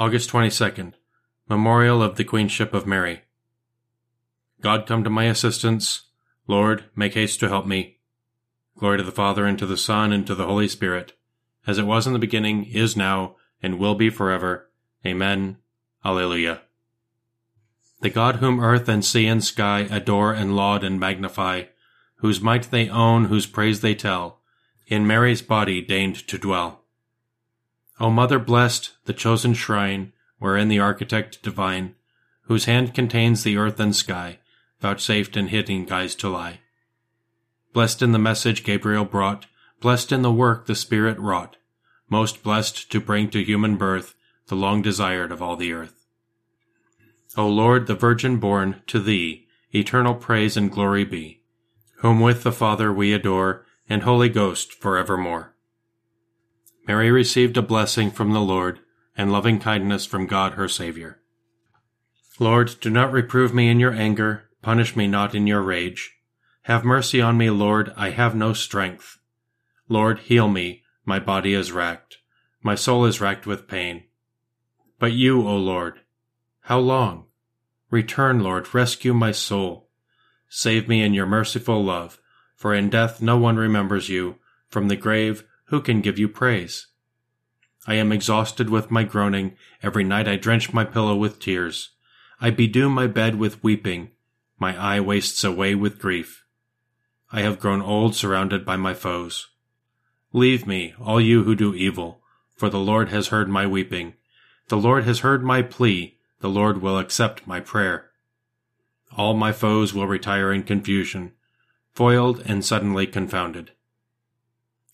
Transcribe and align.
August 0.00 0.30
22nd, 0.30 0.92
Memorial 1.48 2.00
of 2.04 2.14
the 2.14 2.22
Queenship 2.22 2.72
of 2.72 2.86
Mary. 2.86 3.22
God 4.60 4.86
come 4.86 5.02
to 5.02 5.10
my 5.10 5.24
assistance. 5.24 6.02
Lord, 6.46 6.84
make 6.94 7.14
haste 7.14 7.40
to 7.40 7.48
help 7.48 7.66
me. 7.66 7.98
Glory 8.78 8.98
to 8.98 9.02
the 9.02 9.10
Father, 9.10 9.44
and 9.44 9.58
to 9.58 9.66
the 9.66 9.76
Son, 9.76 10.12
and 10.12 10.24
to 10.28 10.36
the 10.36 10.46
Holy 10.46 10.68
Spirit, 10.68 11.14
as 11.66 11.78
it 11.78 11.82
was 11.82 12.06
in 12.06 12.12
the 12.12 12.20
beginning, 12.20 12.66
is 12.66 12.96
now, 12.96 13.34
and 13.60 13.80
will 13.80 13.96
be 13.96 14.08
forever. 14.08 14.70
Amen. 15.04 15.56
Alleluia. 16.04 16.60
The 18.00 18.10
God 18.10 18.36
whom 18.36 18.60
earth 18.60 18.88
and 18.88 19.04
sea 19.04 19.26
and 19.26 19.42
sky 19.42 19.88
adore 19.90 20.32
and 20.32 20.54
laud 20.54 20.84
and 20.84 21.00
magnify, 21.00 21.64
whose 22.18 22.40
might 22.40 22.70
they 22.70 22.88
own, 22.88 23.24
whose 23.24 23.46
praise 23.46 23.80
they 23.80 23.96
tell, 23.96 24.42
in 24.86 25.08
Mary's 25.08 25.42
body 25.42 25.82
deigned 25.82 26.24
to 26.28 26.38
dwell. 26.38 26.77
O 28.00 28.10
Mother 28.10 28.38
blessed, 28.38 28.92
the 29.06 29.12
chosen 29.12 29.54
shrine, 29.54 30.12
wherein 30.38 30.68
the 30.68 30.78
architect 30.78 31.42
divine, 31.42 31.94
whose 32.42 32.66
hand 32.66 32.94
contains 32.94 33.42
the 33.42 33.56
earth 33.56 33.80
and 33.80 33.94
sky, 33.94 34.38
vouchsafed 34.80 35.36
in 35.36 35.48
hidden 35.48 35.84
guise 35.84 36.14
to 36.16 36.28
lie. 36.28 36.60
Blessed 37.72 38.02
in 38.02 38.12
the 38.12 38.18
message 38.18 38.64
Gabriel 38.64 39.04
brought, 39.04 39.46
blessed 39.80 40.12
in 40.12 40.22
the 40.22 40.32
work 40.32 40.66
the 40.66 40.74
Spirit 40.74 41.18
wrought, 41.18 41.56
most 42.08 42.42
blessed 42.42 42.90
to 42.90 43.00
bring 43.00 43.28
to 43.30 43.44
human 43.44 43.76
birth 43.76 44.14
the 44.46 44.56
long 44.56 44.80
desired 44.80 45.32
of 45.32 45.42
all 45.42 45.56
the 45.56 45.72
earth. 45.72 46.06
O 47.36 47.46
Lord, 47.46 47.86
the 47.86 47.94
Virgin 47.94 48.38
born, 48.38 48.82
to 48.86 49.00
Thee 49.00 49.46
eternal 49.74 50.14
praise 50.14 50.56
and 50.56 50.72
glory 50.72 51.04
be, 51.04 51.42
whom 51.96 52.20
with 52.20 52.42
the 52.42 52.52
Father 52.52 52.92
we 52.92 53.12
adore, 53.12 53.66
and 53.88 54.02
Holy 54.02 54.28
Ghost 54.28 54.72
for 54.72 54.96
evermore. 54.96 55.54
Mary 56.88 57.10
received 57.10 57.58
a 57.58 57.62
blessing 57.62 58.10
from 58.10 58.32
the 58.32 58.40
Lord, 58.40 58.80
and 59.14 59.30
loving 59.30 59.58
kindness 59.58 60.06
from 60.06 60.26
God 60.26 60.54
her 60.54 60.68
Saviour. 60.68 61.20
Lord, 62.38 62.76
do 62.80 62.88
not 62.88 63.12
reprove 63.12 63.52
me 63.52 63.68
in 63.68 63.78
your 63.78 63.92
anger, 63.92 64.48
punish 64.62 64.96
me 64.96 65.06
not 65.06 65.34
in 65.34 65.46
your 65.46 65.60
rage. 65.60 66.16
Have 66.62 66.86
mercy 66.86 67.20
on 67.20 67.36
me, 67.36 67.50
Lord, 67.50 67.92
I 67.94 68.08
have 68.10 68.34
no 68.34 68.54
strength. 68.54 69.18
Lord, 69.86 70.20
heal 70.20 70.48
me, 70.48 70.82
my 71.04 71.18
body 71.18 71.52
is 71.52 71.72
racked, 71.72 72.18
my 72.62 72.74
soul 72.74 73.04
is 73.04 73.20
racked 73.20 73.46
with 73.46 73.68
pain. 73.68 74.04
But 74.98 75.12
you, 75.12 75.46
O 75.46 75.56
Lord, 75.56 76.00
how 76.62 76.78
long? 76.78 77.26
Return, 77.90 78.40
Lord, 78.40 78.72
rescue 78.74 79.12
my 79.12 79.32
soul. 79.32 79.90
Save 80.48 80.88
me 80.88 81.02
in 81.02 81.12
your 81.12 81.26
merciful 81.26 81.84
love, 81.84 82.18
for 82.54 82.74
in 82.74 82.88
death 82.88 83.20
no 83.20 83.36
one 83.36 83.56
remembers 83.56 84.08
you. 84.08 84.36
From 84.68 84.88
the 84.88 84.96
grave, 84.96 85.44
who 85.68 85.80
can 85.80 86.00
give 86.00 86.18
you 86.18 86.28
praise? 86.28 86.86
I 87.86 87.94
am 87.94 88.12
exhausted 88.12 88.68
with 88.68 88.90
my 88.90 89.04
groaning. 89.04 89.56
Every 89.82 90.04
night 90.04 90.28
I 90.28 90.36
drench 90.36 90.72
my 90.72 90.84
pillow 90.84 91.16
with 91.16 91.40
tears. 91.40 91.90
I 92.40 92.50
bedew 92.50 92.90
my 92.90 93.06
bed 93.06 93.36
with 93.36 93.62
weeping. 93.62 94.10
My 94.58 94.76
eye 94.76 95.00
wastes 95.00 95.44
away 95.44 95.74
with 95.74 95.98
grief. 95.98 96.44
I 97.32 97.40
have 97.42 97.60
grown 97.60 97.80
old 97.82 98.14
surrounded 98.14 98.64
by 98.64 98.76
my 98.76 98.94
foes. 98.94 99.48
Leave 100.32 100.66
me, 100.66 100.94
all 101.00 101.20
you 101.20 101.44
who 101.44 101.54
do 101.54 101.74
evil, 101.74 102.22
for 102.56 102.68
the 102.68 102.78
Lord 102.78 103.08
has 103.08 103.28
heard 103.28 103.48
my 103.48 103.66
weeping. 103.66 104.14
The 104.68 104.76
Lord 104.76 105.04
has 105.04 105.20
heard 105.20 105.42
my 105.42 105.62
plea. 105.62 106.18
The 106.40 106.48
Lord 106.48 106.82
will 106.82 106.98
accept 106.98 107.46
my 107.46 107.60
prayer. 107.60 108.10
All 109.16 109.34
my 109.34 109.52
foes 109.52 109.94
will 109.94 110.06
retire 110.06 110.52
in 110.52 110.62
confusion, 110.62 111.32
foiled 111.92 112.42
and 112.46 112.64
suddenly 112.64 113.06
confounded. 113.06 113.72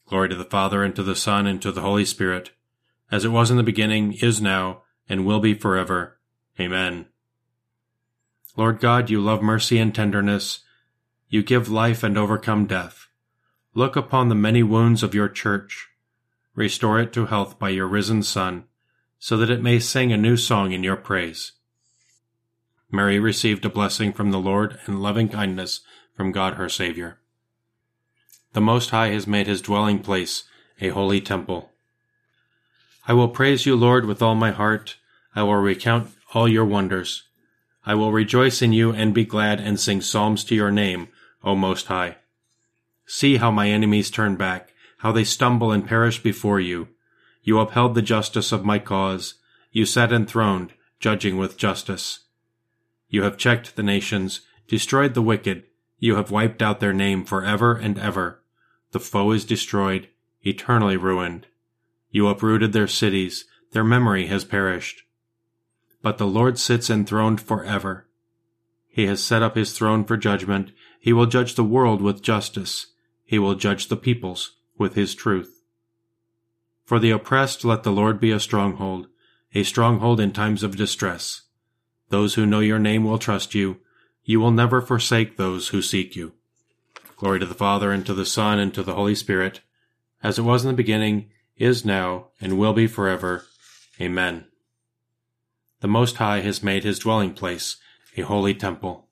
Glory 0.06 0.28
to 0.28 0.36
the 0.36 0.44
Father, 0.44 0.82
and 0.82 0.94
to 0.96 1.02
the 1.02 1.16
Son, 1.16 1.46
and 1.46 1.60
to 1.62 1.72
the 1.72 1.80
Holy 1.80 2.04
Spirit, 2.04 2.50
as 3.10 3.24
it 3.24 3.30
was 3.30 3.50
in 3.50 3.56
the 3.56 3.62
beginning, 3.62 4.12
is 4.14 4.40
now, 4.40 4.82
and 5.08 5.24
will 5.24 5.40
be 5.40 5.54
forever. 5.54 6.18
Amen. 6.60 7.06
Lord 8.56 8.80
God, 8.80 9.10
you 9.10 9.20
love 9.20 9.42
mercy 9.42 9.78
and 9.78 9.94
tenderness. 9.94 10.60
You 11.28 11.42
give 11.42 11.68
life 11.68 12.02
and 12.02 12.16
overcome 12.16 12.66
death. 12.66 13.08
Look 13.74 13.96
upon 13.96 14.28
the 14.28 14.34
many 14.34 14.62
wounds 14.62 15.02
of 15.02 15.14
your 15.14 15.28
church. 15.28 15.88
Restore 16.54 17.00
it 17.00 17.12
to 17.14 17.26
health 17.26 17.58
by 17.58 17.70
your 17.70 17.88
risen 17.88 18.22
Son, 18.22 18.64
so 19.18 19.36
that 19.36 19.50
it 19.50 19.62
may 19.62 19.80
sing 19.80 20.12
a 20.12 20.16
new 20.16 20.36
song 20.36 20.72
in 20.72 20.84
your 20.84 20.96
praise. 20.96 21.52
Mary 22.92 23.18
received 23.18 23.64
a 23.64 23.70
blessing 23.70 24.12
from 24.12 24.30
the 24.30 24.38
Lord 24.38 24.78
and 24.86 25.02
loving 25.02 25.28
kindness 25.28 25.80
from 26.16 26.30
God 26.30 26.54
her 26.54 26.68
Savior. 26.68 27.18
The 28.54 28.60
Most 28.60 28.90
High 28.90 29.08
has 29.08 29.26
made 29.26 29.48
his 29.48 29.60
dwelling 29.60 29.98
place 29.98 30.44
a 30.80 30.90
holy 30.90 31.20
temple. 31.20 31.72
I 33.08 33.12
will 33.12 33.28
praise 33.28 33.66
you, 33.66 33.74
Lord, 33.74 34.06
with 34.06 34.22
all 34.22 34.36
my 34.36 34.52
heart. 34.52 34.96
I 35.34 35.42
will 35.42 35.56
recount 35.56 36.12
all 36.34 36.46
your 36.46 36.64
wonders. 36.64 37.24
I 37.84 37.96
will 37.96 38.12
rejoice 38.12 38.62
in 38.62 38.72
you 38.72 38.92
and 38.92 39.12
be 39.12 39.24
glad 39.24 39.58
and 39.58 39.78
sing 39.78 40.00
psalms 40.00 40.44
to 40.44 40.54
your 40.54 40.70
name, 40.70 41.08
O 41.42 41.56
Most 41.56 41.86
High. 41.86 42.18
See 43.06 43.38
how 43.38 43.50
my 43.50 43.68
enemies 43.68 44.08
turn 44.08 44.36
back, 44.36 44.72
how 44.98 45.10
they 45.10 45.24
stumble 45.24 45.72
and 45.72 45.84
perish 45.84 46.22
before 46.22 46.60
you. 46.60 46.88
You 47.42 47.58
upheld 47.58 47.96
the 47.96 48.02
justice 48.02 48.52
of 48.52 48.64
my 48.64 48.78
cause. 48.78 49.34
You 49.72 49.84
sat 49.84 50.12
enthroned, 50.12 50.74
judging 51.00 51.38
with 51.38 51.58
justice. 51.58 52.20
You 53.08 53.24
have 53.24 53.36
checked 53.36 53.74
the 53.74 53.82
nations, 53.82 54.42
destroyed 54.68 55.14
the 55.14 55.22
wicked. 55.22 55.64
You 55.98 56.14
have 56.14 56.30
wiped 56.30 56.62
out 56.62 56.78
their 56.78 56.92
name 56.92 57.24
for 57.24 57.44
ever 57.44 57.74
and 57.74 57.98
ever. 57.98 58.42
The 58.94 59.00
foe 59.00 59.32
is 59.32 59.44
destroyed, 59.44 60.06
eternally 60.42 60.96
ruined. 60.96 61.48
You 62.12 62.28
uprooted 62.28 62.72
their 62.72 62.86
cities, 62.86 63.44
their 63.72 63.82
memory 63.82 64.28
has 64.28 64.44
perished. 64.44 65.02
But 66.00 66.16
the 66.16 66.28
Lord 66.28 66.60
sits 66.60 66.88
enthroned 66.88 67.40
forever. 67.40 68.06
He 68.86 69.06
has 69.06 69.20
set 69.20 69.42
up 69.42 69.56
his 69.56 69.76
throne 69.76 70.04
for 70.04 70.16
judgment. 70.16 70.70
He 71.00 71.12
will 71.12 71.26
judge 71.26 71.56
the 71.56 71.64
world 71.64 72.02
with 72.02 72.22
justice. 72.22 72.86
He 73.24 73.36
will 73.36 73.56
judge 73.56 73.88
the 73.88 73.96
peoples 73.96 74.52
with 74.78 74.94
his 74.94 75.16
truth. 75.16 75.60
For 76.84 77.00
the 77.00 77.10
oppressed 77.10 77.64
let 77.64 77.82
the 77.82 77.90
Lord 77.90 78.20
be 78.20 78.30
a 78.30 78.38
stronghold, 78.38 79.08
a 79.56 79.64
stronghold 79.64 80.20
in 80.20 80.30
times 80.30 80.62
of 80.62 80.76
distress. 80.76 81.42
Those 82.10 82.34
who 82.34 82.46
know 82.46 82.60
your 82.60 82.78
name 82.78 83.02
will 83.02 83.18
trust 83.18 83.56
you. 83.56 83.78
You 84.22 84.38
will 84.38 84.52
never 84.52 84.80
forsake 84.80 85.36
those 85.36 85.70
who 85.70 85.82
seek 85.82 86.14
you. 86.14 86.34
Glory 87.16 87.40
to 87.40 87.46
the 87.46 87.54
Father, 87.54 87.92
and 87.92 88.04
to 88.06 88.14
the 88.14 88.26
Son, 88.26 88.58
and 88.58 88.74
to 88.74 88.82
the 88.82 88.94
Holy 88.94 89.14
Spirit, 89.14 89.60
as 90.22 90.38
it 90.38 90.42
was 90.42 90.64
in 90.64 90.70
the 90.70 90.76
beginning, 90.76 91.30
is 91.56 91.84
now, 91.84 92.28
and 92.40 92.58
will 92.58 92.72
be 92.72 92.86
forever. 92.86 93.44
Amen. 94.00 94.46
The 95.80 95.88
Most 95.88 96.16
High 96.16 96.40
has 96.40 96.62
made 96.62 96.82
his 96.82 96.98
dwelling 96.98 97.34
place 97.34 97.76
a 98.16 98.22
holy 98.22 98.54
temple. 98.54 99.08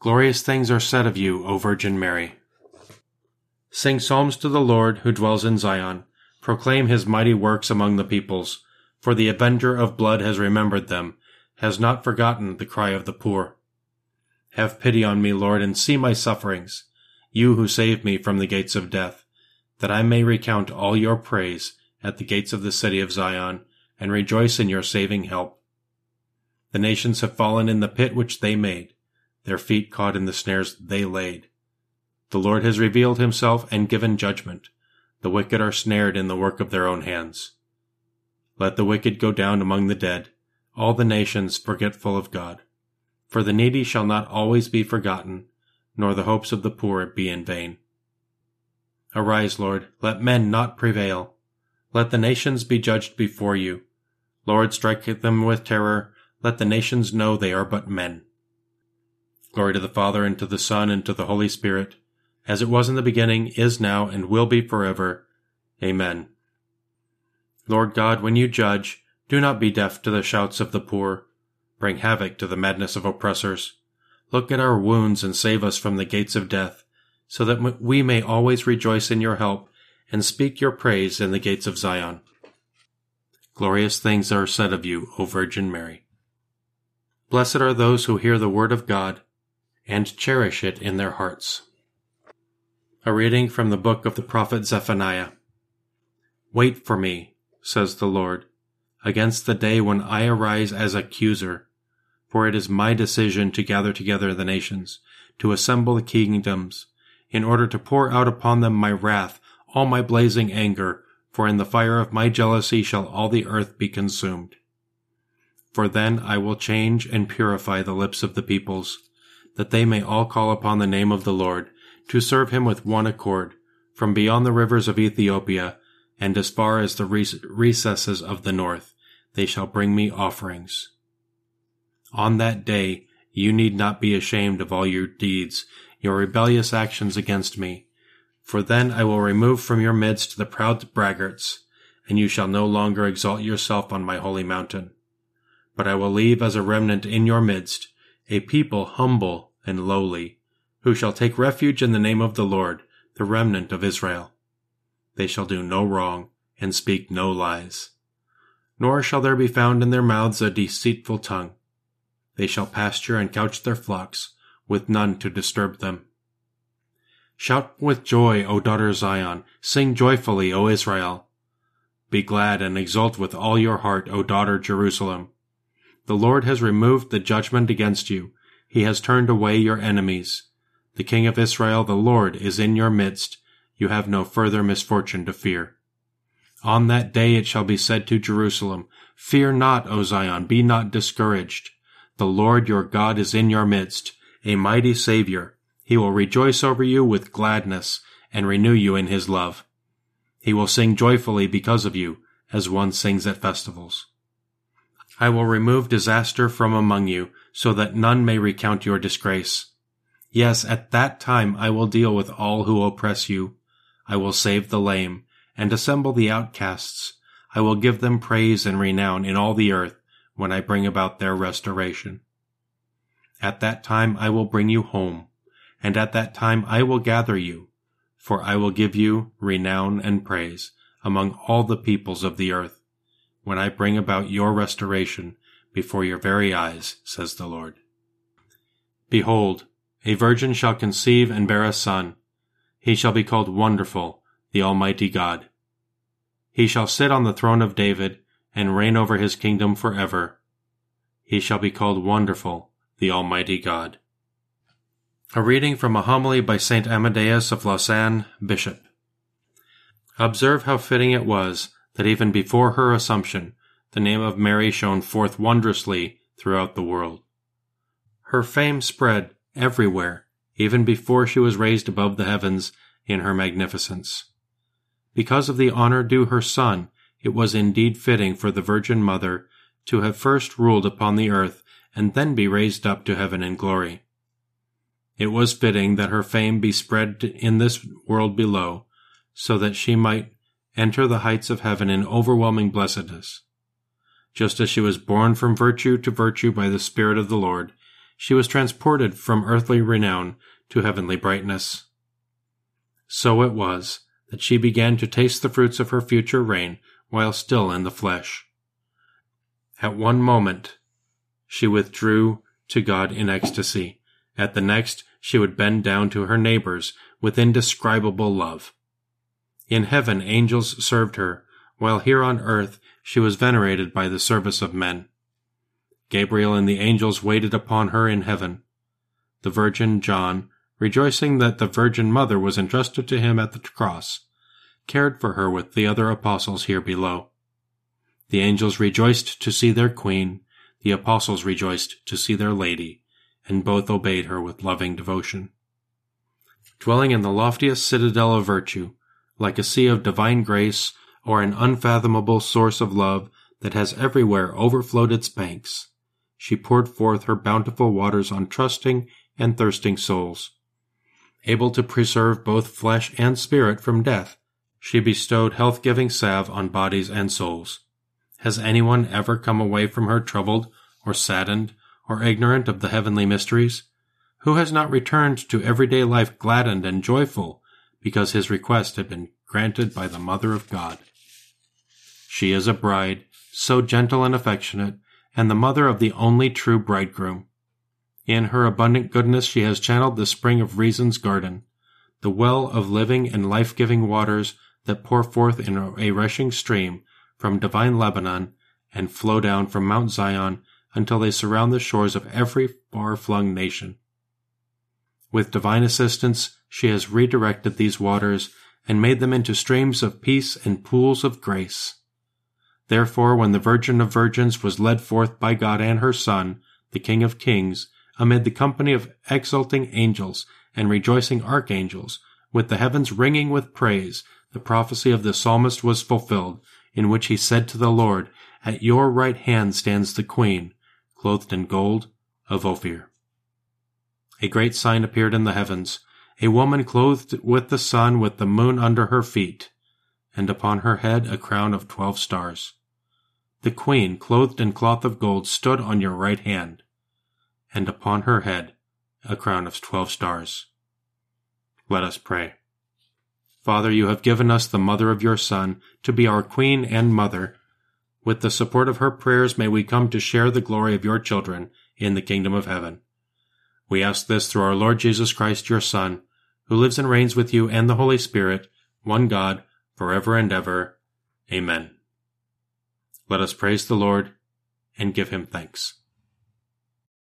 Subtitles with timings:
[0.00, 2.34] Glorious things are said of you, O Virgin Mary.
[3.70, 6.04] Sing psalms to the Lord who dwells in Zion.
[6.40, 8.64] Proclaim his mighty works among the peoples,
[9.00, 11.16] for the avenger of blood has remembered them,
[11.56, 13.56] has not forgotten the cry of the poor.
[14.58, 16.82] Have pity on me, Lord, and see my sufferings,
[17.30, 19.24] you who saved me from the gates of death
[19.78, 23.60] that I may recount all your praise at the gates of the city of Zion,
[24.00, 25.62] and rejoice in your saving help.
[26.72, 28.94] The nations have fallen in the pit which they made,
[29.44, 31.46] their feet caught in the snares they laid.
[32.30, 34.70] The Lord has revealed himself and given judgment.
[35.22, 37.52] The wicked are snared in the work of their own hands.
[38.58, 40.30] Let the wicked go down among the dead,
[40.76, 42.62] all the nations forgetful of God.
[43.28, 45.44] For the needy shall not always be forgotten,
[45.96, 47.76] nor the hopes of the poor be in vain.
[49.14, 51.34] Arise, Lord, let men not prevail.
[51.92, 53.82] Let the nations be judged before you.
[54.46, 56.12] Lord, strike them with terror.
[56.42, 58.22] Let the nations know they are but men.
[59.52, 61.96] Glory to the Father, and to the Son, and to the Holy Spirit,
[62.46, 65.26] as it was in the beginning, is now, and will be forever.
[65.82, 66.28] Amen.
[67.66, 71.26] Lord God, when you judge, do not be deaf to the shouts of the poor.
[71.78, 73.74] Bring havoc to the madness of oppressors.
[74.32, 76.84] Look at our wounds and save us from the gates of death
[77.28, 79.68] so that we may always rejoice in your help
[80.10, 82.20] and speak your praise in the gates of Zion.
[83.54, 86.04] Glorious things are said of you, O Virgin Mary.
[87.28, 89.20] Blessed are those who hear the word of God
[89.86, 91.62] and cherish it in their hearts.
[93.04, 95.30] A reading from the book of the prophet Zephaniah.
[96.52, 98.46] Wait for me, says the Lord,
[99.04, 101.67] against the day when I arise as accuser.
[102.28, 105.00] For it is my decision to gather together the nations,
[105.38, 106.86] to assemble the kingdoms,
[107.30, 109.40] in order to pour out upon them my wrath,
[109.74, 113.78] all my blazing anger, for in the fire of my jealousy shall all the earth
[113.78, 114.56] be consumed.
[115.72, 118.98] For then I will change and purify the lips of the peoples,
[119.56, 121.70] that they may all call upon the name of the Lord,
[122.08, 123.54] to serve him with one accord,
[123.94, 125.76] from beyond the rivers of Ethiopia,
[126.20, 128.94] and as far as the recesses of the north,
[129.34, 130.90] they shall bring me offerings.
[132.12, 135.66] On that day you need not be ashamed of all your deeds,
[136.00, 137.86] your rebellious actions against me,
[138.42, 141.60] for then I will remove from your midst the proud braggarts,
[142.08, 144.92] and you shall no longer exalt yourself on my holy mountain.
[145.76, 147.88] But I will leave as a remnant in your midst
[148.28, 150.38] a people humble and lowly,
[150.80, 152.82] who shall take refuge in the name of the Lord,
[153.16, 154.32] the remnant of Israel.
[155.16, 156.30] They shall do no wrong
[156.60, 157.90] and speak no lies.
[158.78, 161.52] Nor shall there be found in their mouths a deceitful tongue.
[162.38, 164.34] They shall pasture and couch their flocks,
[164.68, 166.06] with none to disturb them.
[167.36, 169.42] Shout with joy, O daughter Zion.
[169.60, 171.26] Sing joyfully, O Israel.
[172.10, 175.30] Be glad and exult with all your heart, O daughter Jerusalem.
[176.06, 178.30] The Lord has removed the judgment against you.
[178.68, 180.44] He has turned away your enemies.
[180.94, 183.38] The King of Israel, the Lord, is in your midst.
[183.76, 185.74] You have no further misfortune to fear.
[186.62, 188.86] On that day it shall be said to Jerusalem,
[189.16, 191.70] Fear not, O Zion, be not discouraged.
[192.18, 194.12] The Lord your God is in your midst,
[194.44, 198.00] a mighty Savior he will rejoice over you with gladness
[198.30, 199.64] and renew you in his love.
[200.38, 202.18] He will sing joyfully because of you,
[202.52, 204.08] as one sings at festivals.
[205.18, 209.72] I will remove disaster from among you, so that none may recount your disgrace.
[210.30, 213.56] Yes, at that time I will deal with all who oppress you.
[214.06, 215.24] I will save the lame,
[215.56, 217.14] and assemble the outcasts.
[217.54, 219.94] I will give them praise and renown in all the earth
[220.38, 222.20] when I bring about their restoration.
[223.42, 225.26] At that time I will bring you home,
[225.82, 227.70] and at that time I will gather you,
[228.16, 230.70] for I will give you renown and praise
[231.02, 232.80] among all the peoples of the earth,
[233.42, 235.36] when I bring about your restoration
[235.74, 237.74] before your very eyes, says the Lord.
[239.10, 239.66] Behold,
[240.04, 242.14] a virgin shall conceive and bear a son.
[242.78, 245.48] He shall be called Wonderful, the Almighty God.
[246.52, 248.20] He shall sit on the throne of David
[248.54, 250.40] and reign over his kingdom forever.
[251.24, 253.98] He shall be called Wonderful, the Almighty God.
[255.34, 256.86] A reading from a homily by St.
[256.86, 258.82] Amadeus of Lausanne, Bishop.
[260.18, 263.54] Observe how fitting it was that even before her Assumption,
[263.92, 267.20] the name of Mary shone forth wondrously throughout the world.
[268.22, 272.72] Her fame spread everywhere, even before she was raised above the heavens
[273.06, 274.24] in her magnificence.
[275.14, 276.88] Because of the honor due her Son,
[277.22, 279.46] it was indeed fitting for the Virgin Mother
[279.86, 281.62] to have first ruled upon the earth
[281.94, 284.02] and then be raised up to heaven in glory.
[285.16, 288.86] It was fitting that her fame be spread in this world below,
[289.34, 290.32] so that she might
[290.76, 293.42] enter the heights of heaven in overwhelming blessedness.
[294.32, 297.72] Just as she was borne from virtue to virtue by the Spirit of the Lord,
[298.16, 300.36] she was transported from earthly renown
[300.70, 301.84] to heavenly brightness.
[303.08, 304.00] So it was
[304.30, 306.78] that she began to taste the fruits of her future reign
[307.10, 308.46] while still in the flesh.
[309.80, 310.78] At one moment,
[311.46, 314.00] she withdrew to God in ecstasy.
[314.36, 318.72] At the next, she would bend down to her neighbors with indescribable love.
[319.68, 321.44] In heaven angels served her,
[321.78, 325.08] while here on earth she was venerated by the service of men.
[326.08, 328.62] Gabriel and the angels waited upon her in heaven.
[329.42, 330.48] The Virgin John,
[330.78, 334.20] rejoicing that the Virgin Mother was entrusted to him at the cross,
[334.88, 337.28] cared for her with the other apostles here below.
[338.30, 340.40] The angels rejoiced to see their queen,
[340.82, 343.02] the apostles rejoiced to see their lady,
[343.46, 345.50] and both obeyed her with loving devotion.
[346.80, 348.94] Dwelling in the loftiest citadel of virtue,
[349.38, 350.92] like a sea of divine grace
[351.24, 353.30] or an unfathomable source of love
[353.60, 355.88] that has everywhere overflowed its banks,
[356.36, 360.52] she poured forth her bountiful waters on trusting and thirsting souls.
[361.44, 364.37] Able to preserve both flesh and spirit from death,
[364.80, 367.80] she bestowed health giving salve on bodies and souls.
[368.38, 370.68] Has anyone ever come away from her troubled
[371.04, 371.74] or saddened
[372.08, 373.84] or ignorant of the heavenly mysteries?
[374.42, 377.62] Who has not returned to everyday life gladdened and joyful
[378.00, 380.98] because his request had been granted by the Mother of God?
[382.28, 384.94] She is a bride, so gentle and affectionate,
[385.36, 387.46] and the mother of the only true bridegroom.
[388.26, 391.64] In her abundant goodness she has channeled the spring of reason's garden,
[392.20, 394.54] the well of living and life-giving waters
[394.84, 397.02] that pour forth in a rushing stream
[397.36, 398.54] from divine Lebanon
[398.94, 400.62] and flow down from Mount Zion
[400.94, 403.96] until they surround the shores of every far-flung nation.
[405.30, 408.50] With divine assistance, she has redirected these waters
[408.86, 411.96] and made them into streams of peace and pools of grace.
[412.88, 416.98] Therefore, when the Virgin of Virgins was led forth by God and her Son, the
[416.98, 422.18] King of Kings, amid the company of exulting angels and rejoicing archangels,
[422.50, 426.60] with the heavens ringing with praise, the prophecy of the psalmist was fulfilled,
[426.94, 428.30] in which he said to the Lord,
[428.64, 430.74] At your right hand stands the Queen,
[431.14, 432.08] clothed in gold
[432.48, 433.10] of Ophir.
[434.40, 436.00] A great sign appeared in the heavens,
[436.40, 439.70] a woman clothed with the sun with the moon under her feet,
[440.36, 442.74] and upon her head a crown of twelve stars.
[443.62, 446.84] The queen, clothed in cloth of gold, stood on your right hand,
[447.74, 448.74] and upon her head
[449.28, 450.66] a crown of twelve stars.
[451.88, 452.54] Let us pray.
[453.68, 457.14] Father, you have given us the mother of your Son to be our queen and
[457.14, 457.54] mother.
[458.24, 461.18] With the support of her prayers, may we come to share the glory of your
[461.18, 463.02] children in the kingdom of heaven.
[463.86, 466.22] We ask this through our Lord Jesus Christ, your Son,
[466.68, 468.68] who lives and reigns with you and the Holy Spirit,
[469.02, 469.62] one God,
[469.94, 470.96] forever and ever.
[471.52, 471.90] Amen.
[473.28, 474.32] Let us praise the Lord
[474.96, 475.92] and give him thanks.